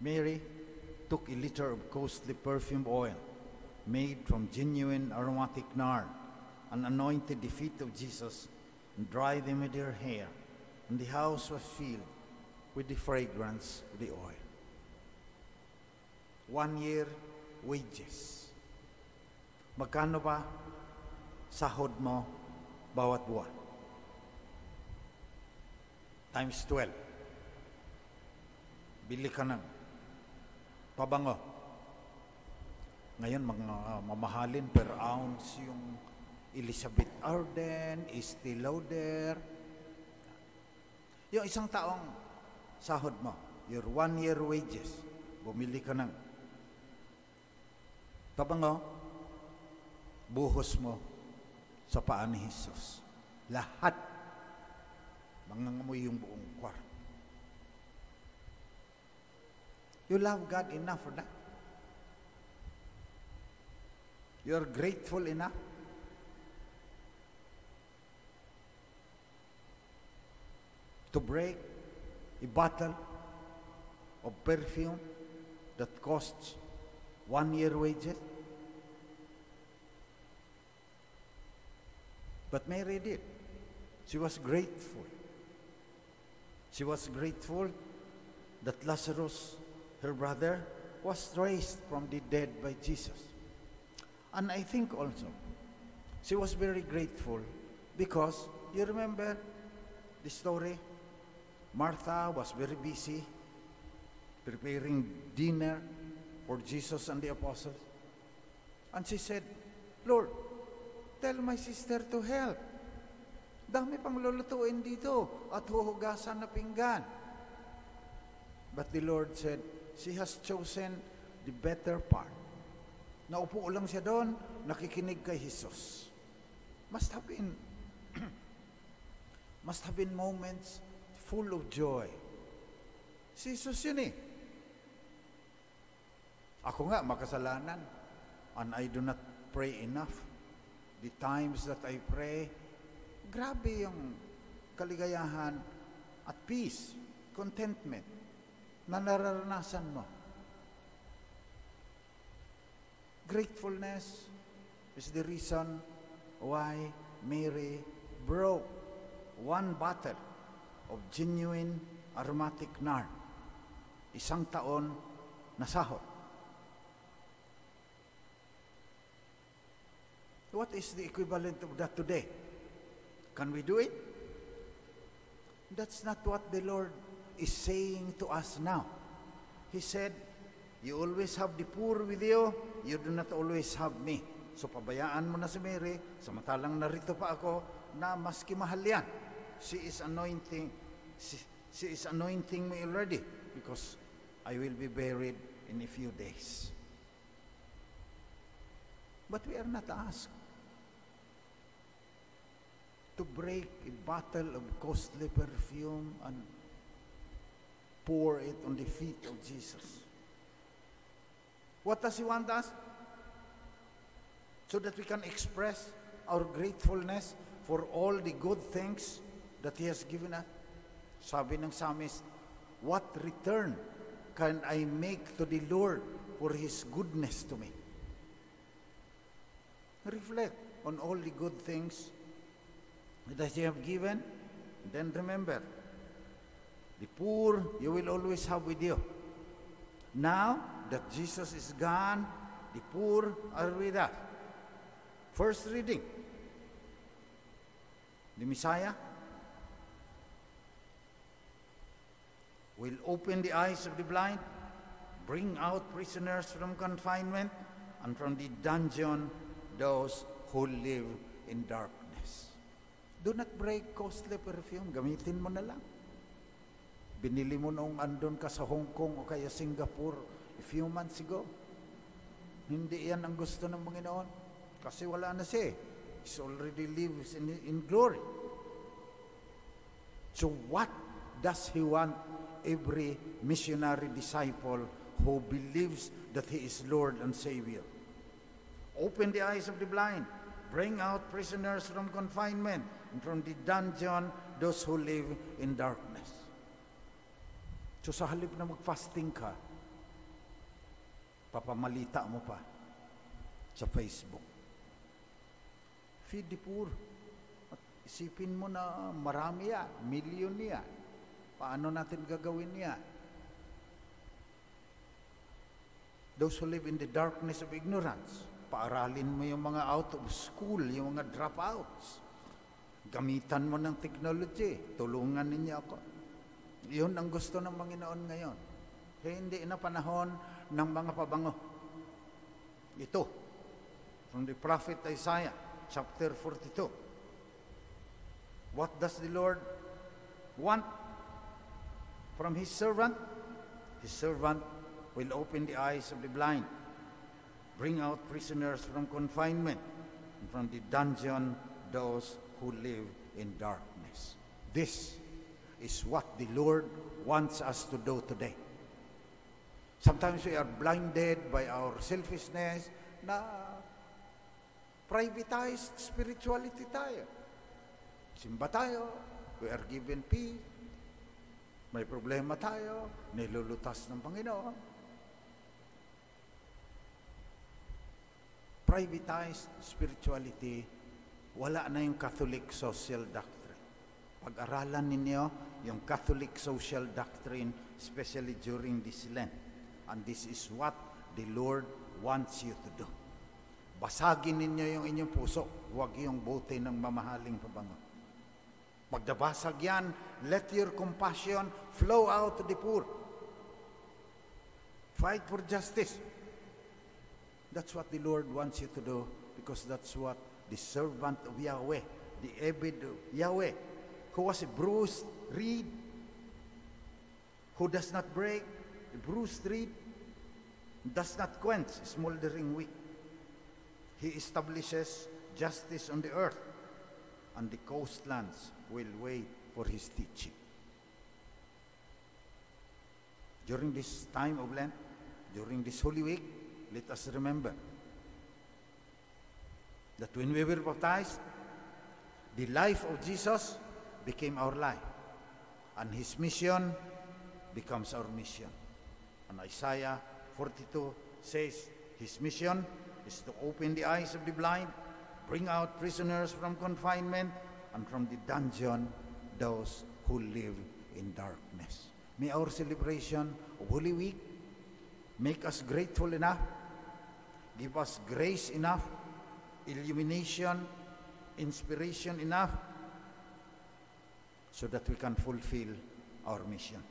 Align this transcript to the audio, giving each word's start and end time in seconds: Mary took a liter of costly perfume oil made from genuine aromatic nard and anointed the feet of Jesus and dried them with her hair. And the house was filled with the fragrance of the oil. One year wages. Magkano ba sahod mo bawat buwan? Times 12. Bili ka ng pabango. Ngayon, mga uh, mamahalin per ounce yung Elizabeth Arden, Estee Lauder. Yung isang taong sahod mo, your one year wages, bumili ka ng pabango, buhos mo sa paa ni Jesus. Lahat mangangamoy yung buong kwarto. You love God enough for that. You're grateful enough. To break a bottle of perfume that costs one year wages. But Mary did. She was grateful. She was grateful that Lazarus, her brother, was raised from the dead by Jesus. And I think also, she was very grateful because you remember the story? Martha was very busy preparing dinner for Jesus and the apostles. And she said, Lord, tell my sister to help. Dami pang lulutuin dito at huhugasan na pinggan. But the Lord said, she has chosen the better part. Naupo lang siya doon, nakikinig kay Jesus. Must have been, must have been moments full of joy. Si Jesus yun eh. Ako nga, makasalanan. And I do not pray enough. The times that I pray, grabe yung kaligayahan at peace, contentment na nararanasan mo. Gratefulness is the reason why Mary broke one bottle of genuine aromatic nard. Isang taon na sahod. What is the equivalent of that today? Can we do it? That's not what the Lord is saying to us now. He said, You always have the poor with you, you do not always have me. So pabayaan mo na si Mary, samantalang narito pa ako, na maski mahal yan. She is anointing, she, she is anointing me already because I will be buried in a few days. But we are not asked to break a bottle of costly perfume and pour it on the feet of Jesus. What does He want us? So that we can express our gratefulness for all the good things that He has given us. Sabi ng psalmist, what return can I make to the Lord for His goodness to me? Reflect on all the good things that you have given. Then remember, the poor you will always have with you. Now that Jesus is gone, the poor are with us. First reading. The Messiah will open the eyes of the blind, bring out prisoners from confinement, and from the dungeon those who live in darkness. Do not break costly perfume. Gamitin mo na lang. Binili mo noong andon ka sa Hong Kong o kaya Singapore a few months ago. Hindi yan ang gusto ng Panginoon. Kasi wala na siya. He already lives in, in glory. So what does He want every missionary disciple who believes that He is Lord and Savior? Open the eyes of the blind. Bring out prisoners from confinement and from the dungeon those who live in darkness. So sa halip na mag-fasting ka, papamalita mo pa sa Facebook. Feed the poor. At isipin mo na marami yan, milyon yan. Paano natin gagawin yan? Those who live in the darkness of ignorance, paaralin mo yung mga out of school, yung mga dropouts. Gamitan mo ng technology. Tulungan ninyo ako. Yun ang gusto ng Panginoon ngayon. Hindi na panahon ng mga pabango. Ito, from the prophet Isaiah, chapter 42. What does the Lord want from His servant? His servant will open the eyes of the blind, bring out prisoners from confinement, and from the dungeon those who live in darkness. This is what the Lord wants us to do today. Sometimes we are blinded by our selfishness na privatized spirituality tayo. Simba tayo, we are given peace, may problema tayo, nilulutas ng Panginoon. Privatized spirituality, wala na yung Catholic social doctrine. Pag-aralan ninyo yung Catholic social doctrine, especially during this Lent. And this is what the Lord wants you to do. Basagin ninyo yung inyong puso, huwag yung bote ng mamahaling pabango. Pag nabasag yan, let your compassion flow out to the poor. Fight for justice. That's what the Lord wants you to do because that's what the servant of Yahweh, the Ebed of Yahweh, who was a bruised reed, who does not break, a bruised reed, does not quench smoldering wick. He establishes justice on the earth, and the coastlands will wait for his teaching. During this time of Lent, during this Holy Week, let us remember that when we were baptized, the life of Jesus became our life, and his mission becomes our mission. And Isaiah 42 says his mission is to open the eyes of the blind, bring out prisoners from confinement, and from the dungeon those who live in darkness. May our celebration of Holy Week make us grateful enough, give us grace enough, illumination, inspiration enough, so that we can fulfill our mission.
Mary 0.00 0.40
took 1.08 1.28
a 1.28 1.34
liter 1.34 1.70
of 1.70 1.90
costly 1.90 2.34
perfume 2.34 2.84
oil 2.88 3.14
made 3.86 4.18
from 4.24 4.48
genuine 4.52 5.12
aromatic 5.16 5.64
nard 5.76 6.04
and 6.70 6.84
anointed 6.84 7.40
the 7.40 7.48
feet 7.48 7.80
of 7.80 7.96
Jesus 7.96 8.48
and 8.96 9.10
dried 9.10 9.46
them 9.46 9.60
with 9.60 9.74
her 9.74 9.96
hair. 10.02 10.26
And 10.88 10.98
the 10.98 11.06
house 11.06 11.50
was 11.50 11.62
filled 11.62 12.00
with 12.74 12.88
the 12.88 12.94
fragrance 12.94 13.82
of 13.92 14.00
the 14.00 14.10
oil. 14.10 14.40
One 16.48 16.76
year 16.82 17.06
wages. 17.64 18.46
Magkano 19.78 20.22
ba 20.22 20.44
sahod 21.50 21.90
mo 22.00 22.26
bawat 22.94 23.26
buwan? 23.26 23.50
Times 26.32 26.64
12. 26.68 26.92
Bili 29.08 29.30
ka 29.32 29.42
ng 29.42 29.75
pabango. 30.96 31.36
Ngayon, 33.20 33.44
mga 33.44 33.68
uh, 33.68 34.00
mamahalin 34.00 34.66
per 34.72 34.88
ounce 34.96 35.60
yung 35.60 36.00
Elizabeth 36.56 37.12
Arden, 37.20 38.08
Estee 38.16 38.56
Lauder. 38.56 39.36
Yung 41.36 41.44
isang 41.44 41.68
taong 41.68 42.00
sahod 42.80 43.12
mo, 43.20 43.36
your 43.68 43.84
one 43.92 44.16
year 44.24 44.40
wages, 44.40 45.04
bumili 45.44 45.84
ka 45.84 45.92
ng 45.92 46.08
pabango, 48.32 48.80
buhos 50.32 50.80
mo 50.80 50.96
sa 51.84 52.00
paa 52.00 52.24
ni 52.24 52.40
Jesus. 52.40 53.04
Lahat 53.52 53.94
mangangamoy 55.52 56.08
yung 56.08 56.18
buong 56.18 56.46
kwarto. 56.58 56.95
You 60.08 60.18
love 60.18 60.48
God 60.48 60.72
enough 60.72 61.02
for 61.02 61.10
that. 61.10 61.26
You're 64.44 64.64
grateful 64.64 65.26
enough. 65.26 65.52
To 71.12 71.20
break 71.20 71.56
a 72.42 72.46
bottle 72.46 72.94
of 74.24 74.44
perfume 74.44 75.00
that 75.78 76.02
costs 76.02 76.54
one 77.26 77.54
year 77.54 77.76
wages. 77.76 78.16
But 82.50 82.68
Mary 82.68 82.98
did. 82.98 83.20
She 84.06 84.18
was 84.18 84.38
grateful. 84.38 85.04
She 86.72 86.84
was 86.84 87.08
grateful 87.08 87.70
that 88.62 88.86
Lazarus, 88.86 89.56
her 90.06 90.14
brother, 90.14 90.62
was 91.02 91.34
raised 91.36 91.78
from 91.90 92.06
the 92.10 92.20
dead 92.30 92.62
by 92.62 92.74
Jesus. 92.82 93.18
And 94.34 94.52
I 94.52 94.62
think 94.62 94.94
also, 94.94 95.26
she 96.22 96.36
was 96.36 96.54
very 96.54 96.82
grateful 96.82 97.40
because 97.98 98.46
you 98.74 98.84
remember 98.84 99.36
the 100.22 100.30
story? 100.30 100.78
Martha 101.74 102.32
was 102.34 102.52
very 102.52 102.76
busy 102.76 103.22
preparing 104.44 105.06
dinner 105.34 105.82
for 106.46 106.58
Jesus 106.58 107.08
and 107.08 107.20
the 107.20 107.28
apostles. 107.28 107.74
And 108.94 109.06
she 109.06 109.18
said, 109.18 109.42
Lord, 110.06 110.30
tell 111.20 111.34
my 111.34 111.56
sister 111.56 112.06
to 112.10 112.22
help. 112.22 112.58
Dami 113.66 113.98
pang 113.98 114.22
lulutuin 114.22 114.78
dito 114.82 115.50
at 115.50 115.66
huhugasan 115.66 116.38
na 116.38 116.46
pinggan. 116.46 117.02
But 118.74 118.92
the 118.92 119.00
Lord 119.00 119.34
said, 119.36 119.58
she 119.96 120.12
has 120.14 120.38
chosen 120.44 120.92
the 121.44 121.52
better 121.52 121.98
part. 121.98 122.28
Naupo 123.32 123.66
lang 123.72 123.88
siya 123.90 124.04
doon, 124.04 124.36
nakikinig 124.68 125.24
kay 125.24 125.40
Jesus. 125.40 126.06
Must 126.92 127.10
have 127.10 127.26
been, 127.26 127.50
must 129.66 129.82
have 129.82 129.98
been 129.98 130.14
moments 130.14 130.78
full 131.26 131.50
of 131.50 131.66
joy. 131.66 132.06
Si 133.34 133.58
Jesus 133.58 133.82
yun 133.82 133.98
eh. 134.06 134.12
Ako 136.66 136.86
nga, 136.90 137.02
makasalanan. 137.02 137.80
And 138.56 138.70
I 138.72 138.86
do 138.88 139.02
not 139.02 139.18
pray 139.50 139.82
enough. 139.82 140.22
The 141.02 141.12
times 141.18 141.66
that 141.68 141.82
I 141.84 141.98
pray, 142.00 142.48
grabe 143.28 143.84
yung 143.84 144.14
kaligayahan 144.78 145.58
at 146.26 146.36
peace, 146.46 146.94
contentment 147.36 148.15
na 148.86 148.98
nararanasan 149.02 149.86
mo. 149.90 150.04
Gratefulness 153.26 154.30
is 154.94 155.10
the 155.10 155.26
reason 155.26 155.82
why 156.38 156.78
Mary 157.26 157.82
broke 158.22 158.62
one 159.42 159.74
bottle 159.74 160.18
of 160.90 160.98
genuine 161.10 161.80
aromatic 162.14 162.70
nard. 162.78 163.10
Isang 164.14 164.46
taon 164.46 164.94
na 165.58 165.66
sahod. 165.66 166.00
What 170.54 170.72
is 170.72 170.94
the 170.96 171.04
equivalent 171.04 171.60
of 171.60 171.76
that 171.76 171.92
today? 171.92 172.24
Can 173.34 173.52
we 173.52 173.60
do 173.60 173.76
it? 173.76 173.92
That's 175.76 176.00
not 176.04 176.24
what 176.24 176.48
the 176.48 176.62
Lord 176.62 176.94
is 177.38 177.52
saying 177.52 178.14
to 178.18 178.28
us 178.28 178.58
now. 178.60 178.86
He 179.72 179.80
said, 179.80 180.12
You 180.82 181.00
always 181.00 181.34
have 181.36 181.56
the 181.56 181.64
poor 181.64 182.04
with 182.04 182.22
you, 182.22 182.54
you 182.84 182.98
do 182.98 183.10
not 183.10 183.32
always 183.32 183.74
have 183.74 183.98
me. 184.00 184.22
So 184.56 184.68
pabayaan 184.68 185.28
mo 185.28 185.36
na 185.36 185.50
si 185.50 185.60
Mary, 185.60 186.00
samantalang 186.22 186.80
narito 186.80 187.12
pa 187.12 187.36
ako, 187.36 187.62
na 188.00 188.16
maski 188.16 188.56
mahal 188.56 188.80
yan. 188.80 189.04
She 189.60 189.88
is 189.88 190.00
anointing, 190.00 190.70
she, 191.20 191.36
she 191.72 191.86
is 191.92 192.06
anointing 192.08 192.68
me 192.68 192.84
already 192.84 193.20
because 193.52 193.96
I 194.44 194.56
will 194.56 194.76
be 194.76 194.86
buried 194.86 195.36
in 195.68 195.82
a 195.82 195.88
few 195.88 196.12
days. 196.16 196.70
But 199.28 199.42
we 199.48 199.56
are 199.56 199.66
not 199.66 199.90
asked 199.90 200.30
to 203.16 203.24
break 203.24 203.68
a 203.88 203.92
bottle 204.06 204.54
of 204.56 204.62
costly 204.78 205.28
perfume 205.28 206.14
and 206.24 206.36
pour 208.06 208.38
it 208.38 208.54
on 208.64 208.76
the 208.76 208.84
feet 208.84 209.26
of 209.26 209.36
Jesus. 209.42 209.98
What 211.82 212.00
does 212.00 212.16
He 212.16 212.24
want 212.24 212.48
us? 212.48 212.70
So 214.68 214.78
that 214.78 214.96
we 214.96 215.04
can 215.04 215.22
express 215.24 215.90
our 216.28 216.40
gratefulness 216.40 217.34
for 217.66 217.82
all 217.92 218.16
the 218.16 218.32
good 218.32 218.62
things 218.70 219.20
that 219.62 219.76
He 219.76 219.86
has 219.86 220.04
given 220.04 220.32
us. 220.34 220.44
Sabi 221.20 221.58
ng 221.58 221.74
psalmist, 221.74 222.22
what 222.82 223.02
return 223.22 223.74
can 224.34 224.60
I 224.62 224.86
make 224.86 225.36
to 225.38 225.44
the 225.44 225.60
Lord 225.68 226.02
for 226.38 226.54
His 226.54 226.84
goodness 226.94 227.42
to 227.50 227.56
me? 227.56 227.70
Reflect 230.06 230.54
on 230.86 230.98
all 230.98 231.16
the 231.16 231.34
good 231.34 231.58
things 231.66 232.10
that 233.36 233.56
you 233.56 233.64
have 233.64 233.84
given. 233.84 234.22
Then 234.92 235.10
remember, 235.14 235.62
the 237.00 237.06
poor 237.06 237.64
you 237.80 237.92
will 237.92 238.08
always 238.08 238.46
have 238.46 238.64
with 238.64 238.82
you. 238.82 239.00
Now 240.14 240.60
that 240.90 241.10
Jesus 241.12 241.52
is 241.52 241.74
gone, 241.78 242.26
the 242.74 242.80
poor 242.92 243.36
are 243.54 243.70
with 243.70 243.96
us. 243.96 244.10
First 245.32 245.66
reading. 245.68 246.00
The 248.38 248.46
Messiah 248.46 248.92
will 252.78 252.96
open 253.06 253.40
the 253.42 253.52
eyes 253.52 253.86
of 253.86 253.96
the 253.96 254.04
blind, 254.04 254.38
bring 255.26 255.56
out 255.58 255.92
prisoners 255.92 256.52
from 256.52 256.76
confinement, 256.76 257.50
and 258.04 258.16
from 258.16 258.36
the 258.36 258.48
dungeon 258.62 259.30
those 259.78 260.24
who 260.52 260.66
live 260.66 261.06
in 261.48 261.64
darkness. 261.66 262.52
Do 263.24 263.32
not 263.32 263.48
break 263.58 263.94
costly 263.94 264.38
perfume. 264.38 264.92
Gamitin 264.92 265.40
mo 265.40 265.48
na 265.48 265.60
lang. 265.60 265.80
Binili 267.16 267.56
mo 267.56 267.72
noong 267.72 267.96
andon 267.96 268.36
ka 268.36 268.52
sa 268.52 268.68
Hong 268.68 268.92
Kong 268.92 269.20
o 269.20 269.22
kaya 269.24 269.48
Singapore 269.48 270.18
a 270.60 270.64
few 270.64 270.86
months 270.86 271.24
ago. 271.24 271.42
Hindi 272.68 273.08
yan 273.08 273.24
ang 273.24 273.34
gusto 273.38 273.64
ng 273.70 273.80
Panginoon. 273.80 274.28
Kasi 274.82 275.08
wala 275.08 275.32
na 275.32 275.42
siya. 275.42 275.72
He 276.26 276.42
already 276.42 276.86
lives 276.90 277.38
in, 277.38 277.54
in 277.64 277.86
glory. 277.86 278.18
So 280.34 280.52
what 280.68 280.90
does 281.40 281.70
He 281.70 281.80
want 281.80 282.14
every 282.66 283.16
missionary 283.42 284.10
disciple 284.12 284.84
who 285.22 285.40
believes 285.48 286.10
that 286.34 286.50
He 286.50 286.66
is 286.66 286.84
Lord 286.90 287.22
and 287.22 287.34
Savior? 287.34 287.82
Open 289.00 289.32
the 289.32 289.42
eyes 289.42 289.68
of 289.68 289.78
the 289.78 289.86
blind. 289.86 290.26
Bring 290.72 291.00
out 291.00 291.30
prisoners 291.30 291.86
from 291.86 292.08
confinement 292.10 292.82
and 293.12 293.22
from 293.22 293.42
the 293.42 293.54
dungeon 293.64 294.32
those 294.58 294.82
who 294.82 294.98
live 294.98 295.24
in 295.60 295.76
darkness. 295.76 296.45
So 298.06 298.14
sa 298.14 298.30
halip 298.30 298.54
na 298.54 298.62
mag-fasting 298.62 299.34
ka, 299.34 299.50
papamalita 301.50 302.22
mo 302.30 302.38
pa 302.38 302.54
sa 303.74 303.82
Facebook. 303.90 304.46
Feed 306.30 306.46
the 306.46 306.54
poor. 306.54 306.86
At 307.74 307.82
isipin 308.06 308.54
mo 308.54 308.70
na 308.70 309.10
marami 309.10 309.74
yan, 309.74 309.90
milyon 310.06 310.54
yan. 310.54 310.86
Paano 311.58 311.90
natin 311.90 312.22
gagawin 312.30 312.78
yan? 312.78 313.00
Those 316.38 316.62
who 316.62 316.70
live 316.70 316.86
in 316.86 317.02
the 317.02 317.10
darkness 317.10 317.66
of 317.66 317.74
ignorance, 317.74 318.46
paaralin 318.70 319.34
mo 319.34 319.42
yung 319.42 319.66
mga 319.66 319.82
out 319.82 320.14
of 320.14 320.30
school, 320.30 320.78
yung 320.78 321.18
mga 321.18 321.34
dropouts. 321.34 322.22
Gamitan 323.10 323.66
mo 323.66 323.82
ng 323.82 323.98
technology. 323.98 324.94
Tulungan 324.94 325.50
ninyo 325.50 325.74
ako. 325.74 326.14
Yun 326.90 327.18
ang 327.18 327.30
gusto 327.30 327.58
ng 327.58 327.74
Panginoon 327.74 328.20
ngayon. 328.30 328.56
Hindi 329.26 329.58
na 329.66 329.74
panahon 329.74 330.30
ng 330.70 330.88
mga 330.90 331.10
pabango. 331.10 331.52
Ito, 332.96 333.22
from 334.30 334.46
the 334.46 334.54
prophet 334.54 335.02
Isaiah, 335.06 335.52
chapter 335.90 336.30
42. 336.30 336.86
What 338.76 339.00
does 339.00 339.18
the 339.18 339.32
Lord 339.32 339.58
want 340.60 340.84
from 342.38 342.54
His 342.54 342.70
servant? 342.70 343.16
His 344.02 344.12
servant 344.12 344.62
will 345.16 345.32
open 345.32 345.66
the 345.66 345.74
eyes 345.74 346.12
of 346.12 346.22
the 346.22 346.28
blind, 346.28 346.64
bring 347.78 347.98
out 347.98 348.20
prisoners 348.30 348.84
from 348.84 349.08
confinement, 349.08 349.80
and 350.40 350.50
from 350.52 350.68
the 350.68 350.78
dungeon 350.92 351.56
those 351.90 352.36
who 352.60 352.70
live 352.84 353.08
in 353.36 353.56
darkness. 353.58 354.36
This 354.72 355.16
is 355.80 356.04
what 356.04 356.24
the 356.38 356.46
Lord 356.54 356.88
wants 357.24 357.60
us 357.60 357.84
to 357.92 357.98
do 357.98 358.22
today. 358.26 358.54
Sometimes 360.00 360.44
we 360.44 360.54
are 360.56 360.64
blinded 360.64 361.50
by 361.50 361.66
our 361.66 361.98
selfishness 362.00 362.88
na 363.26 363.42
privatized 365.10 365.96
spirituality 365.98 366.86
tayo. 366.92 367.24
Simba 368.36 368.68
tayo, 368.68 369.08
we 369.58 369.72
are 369.72 369.82
given 369.88 370.20
peace, 370.28 370.60
may 371.96 372.04
problema 372.04 372.54
tayo, 372.60 373.08
nilulutas 373.32 374.06
ng 374.12 374.20
Panginoon. 374.20 374.74
Privatized 378.86 379.72
spirituality, 379.82 380.84
wala 381.56 381.88
na 381.88 382.04
yung 382.04 382.14
Catholic 382.20 382.70
social 382.70 383.24
doctrine. 383.32 383.65
Pag-aralan 384.46 385.10
ninyo 385.10 385.42
yung 385.90 386.06
Catholic 386.06 386.54
social 386.54 387.10
doctrine, 387.10 387.98
especially 387.98 388.54
during 388.62 389.02
this 389.02 389.26
Lent. 389.34 389.50
And 390.06 390.22
this 390.22 390.46
is 390.46 390.70
what 390.70 390.94
the 391.34 391.50
Lord 391.50 391.82
wants 392.22 392.62
you 392.62 392.78
to 392.78 392.90
do. 392.94 393.08
Basagin 393.98 394.62
ninyo 394.62 395.02
yung 395.02 395.04
inyong 395.10 395.32
puso, 395.34 395.90
huwag 395.90 396.14
yung 396.14 396.38
bote 396.38 396.78
ng 396.78 396.94
mamahaling 396.94 397.58
pabango. 397.58 397.98
Pag 399.10 399.26
nabasag 399.26 399.82
yan, 399.82 400.14
let 400.46 400.70
your 400.70 400.94
compassion 400.94 401.66
flow 401.98 402.30
out 402.30 402.54
to 402.58 402.62
the 402.70 402.78
poor. 402.78 403.02
Fight 405.18 405.42
for 405.50 405.58
justice. 405.66 406.22
That's 407.74 407.98
what 407.98 408.06
the 408.14 408.22
Lord 408.22 408.46
wants 408.46 408.78
you 408.78 408.86
to 408.94 409.02
do 409.02 409.26
because 409.58 409.90
that's 409.90 410.14
what 410.14 410.38
the 410.70 410.78
servant 410.78 411.42
of 411.50 411.58
Yahweh, 411.58 412.02
the 412.46 412.52
Ebed 412.62 413.02
of 413.02 413.16
Yahweh, 413.34 413.72
who 414.36 414.42
was 414.42 414.62
a 414.62 414.66
bruised 414.66 415.24
reed, 415.52 415.86
who 417.76 417.88
does 417.88 418.12
not 418.12 418.32
break, 418.34 418.62
a 419.14 419.16
bruised 419.16 419.64
reed, 419.66 419.88
does 421.14 421.38
not 421.38 421.58
quench 421.58 421.88
smoldering 422.04 422.76
wick. 422.76 422.88
He 424.20 424.28
establishes 424.28 425.26
justice 425.56 426.10
on 426.10 426.20
the 426.20 426.30
earth, 426.32 426.58
and 427.56 427.70
the 427.70 427.78
coastlands 427.78 428.72
will 428.90 429.06
wait 429.22 429.48
for 429.74 429.86
his 429.86 430.10
teaching. 430.10 430.52
During 433.66 433.94
this 433.94 434.26
time 434.34 434.58
of 434.58 434.74
Lent, 434.74 434.92
during 435.54 435.82
this 435.82 436.02
Holy 436.02 436.22
Week, 436.22 436.42
let 436.92 437.10
us 437.10 437.28
remember 437.32 437.72
that 440.18 440.36
when 440.36 440.52
we 440.52 440.62
were 440.62 440.76
baptized, 440.76 441.40
the 442.54 442.66
life 442.66 443.04
of 443.04 443.24
Jesus 443.24 443.76
became 444.26 444.58
our 444.58 444.74
life, 444.74 445.06
and 445.96 446.12
his 446.12 446.38
mission 446.38 446.92
becomes 447.72 448.12
our 448.12 448.26
mission. 448.34 448.66
And 449.48 449.60
Isaiah 449.60 450.20
42 450.58 451.14
says 451.40 451.88
his 452.18 452.40
mission 452.40 452.84
is 453.26 453.40
to 453.46 453.54
open 453.62 453.94
the 453.94 454.04
eyes 454.04 454.34
of 454.34 454.44
the 454.44 454.52
blind, 454.52 454.88
bring 455.48 455.68
out 455.68 455.98
prisoners 456.00 456.50
from 456.50 456.74
confinement, 456.76 457.50
and 457.94 458.06
from 458.08 458.26
the 458.26 458.36
dungeon 458.46 459.08
those 459.58 460.04
who 460.26 460.40
live 460.40 460.74
in 461.16 461.32
darkness. 461.32 462.08
May 462.38 462.50
our 462.50 462.68
celebration 462.68 463.54
of 463.80 463.88
Holy 463.88 464.12
Week 464.12 464.36
make 465.38 465.64
us 465.64 465.82
grateful 465.86 466.34
enough, 466.34 466.58
give 467.78 467.96
us 467.96 468.20
grace 468.26 468.70
enough, 468.70 469.06
illumination, 469.86 470.84
inspiration 471.58 472.40
enough, 472.40 472.70
so 474.76 474.86
that 474.88 475.08
we 475.08 475.14
can 475.14 475.34
fulfill 475.34 475.94
our 476.46 476.62
mission. 476.64 477.02